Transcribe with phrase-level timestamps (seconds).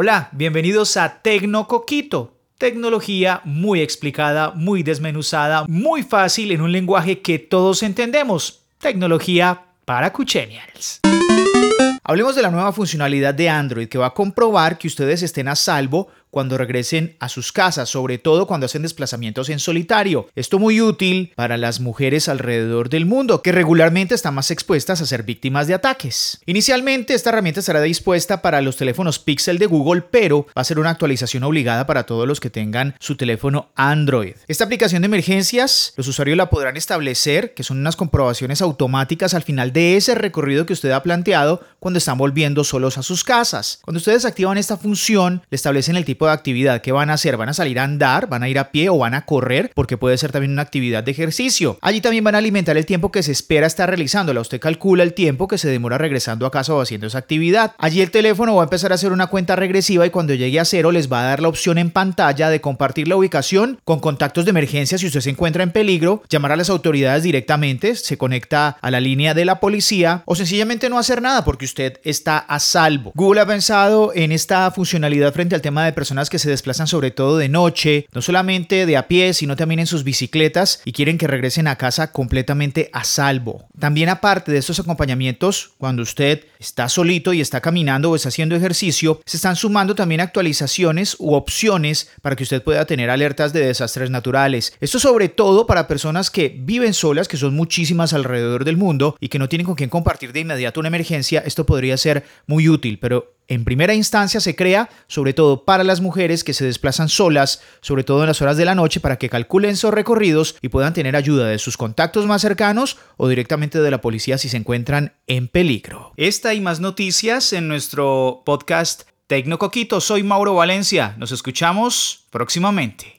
[0.00, 2.36] Hola, bienvenidos a Tecnocoquito.
[2.56, 8.62] Tecnología muy explicada, muy desmenuzada, muy fácil en un lenguaje que todos entendemos.
[8.78, 11.00] Tecnología para Cuchenials.
[12.04, 15.56] Hablemos de la nueva funcionalidad de Android que va a comprobar que ustedes estén a
[15.56, 20.28] salvo cuando regresen a sus casas, sobre todo cuando hacen desplazamientos en solitario.
[20.34, 25.06] Esto muy útil para las mujeres alrededor del mundo, que regularmente están más expuestas a
[25.06, 26.40] ser víctimas de ataques.
[26.46, 30.78] Inicialmente, esta herramienta estará dispuesta para los teléfonos Pixel de Google, pero va a ser
[30.78, 34.34] una actualización obligada para todos los que tengan su teléfono Android.
[34.48, 39.42] Esta aplicación de emergencias, los usuarios la podrán establecer, que son unas comprobaciones automáticas al
[39.42, 43.80] final de ese recorrido que usted ha planteado cuando están volviendo solos a sus casas.
[43.82, 47.36] Cuando ustedes activan esta función, le establecen el tipo de actividad que van a hacer.
[47.36, 49.96] Van a salir a andar, van a ir a pie o van a correr, porque
[49.96, 51.78] puede ser también una actividad de ejercicio.
[51.80, 54.40] Allí también van a alimentar el tiempo que se espera estar realizándola.
[54.40, 57.72] Usted calcula el tiempo que se demora regresando a casa o haciendo esa actividad.
[57.78, 60.64] Allí el teléfono va a empezar a hacer una cuenta regresiva y cuando llegue a
[60.64, 64.44] cero les va a dar la opción en pantalla de compartir la ubicación con contactos
[64.44, 68.76] de emergencia si usted se encuentra en peligro, llamar a las autoridades directamente, se conecta
[68.80, 72.58] a la línea de la policía o sencillamente no hacer nada porque usted está a
[72.58, 73.12] salvo.
[73.14, 76.86] Google ha pensado en esta funcionalidad frente al tema de personas personas que se desplazan
[76.86, 80.92] sobre todo de noche, no solamente de a pie, sino también en sus bicicletas y
[80.92, 83.68] quieren que regresen a casa completamente a salvo.
[83.78, 88.56] También aparte de estos acompañamientos, cuando usted está solito y está caminando o está haciendo
[88.56, 93.66] ejercicio, se están sumando también actualizaciones u opciones para que usted pueda tener alertas de
[93.66, 94.72] desastres naturales.
[94.80, 99.28] Esto sobre todo para personas que viven solas, que son muchísimas alrededor del mundo y
[99.28, 102.98] que no tienen con quién compartir de inmediato una emergencia, esto podría ser muy útil,
[102.98, 107.62] pero en primera instancia se crea sobre todo para las mujeres que se desplazan solas,
[107.80, 110.92] sobre todo en las horas de la noche, para que calculen sus recorridos y puedan
[110.92, 115.14] tener ayuda de sus contactos más cercanos o directamente de la policía si se encuentran
[115.26, 116.12] en peligro.
[116.16, 120.00] Esta y más noticias en nuestro podcast Tecnocoquito.
[120.00, 121.14] Soy Mauro Valencia.
[121.18, 123.16] Nos escuchamos próximamente.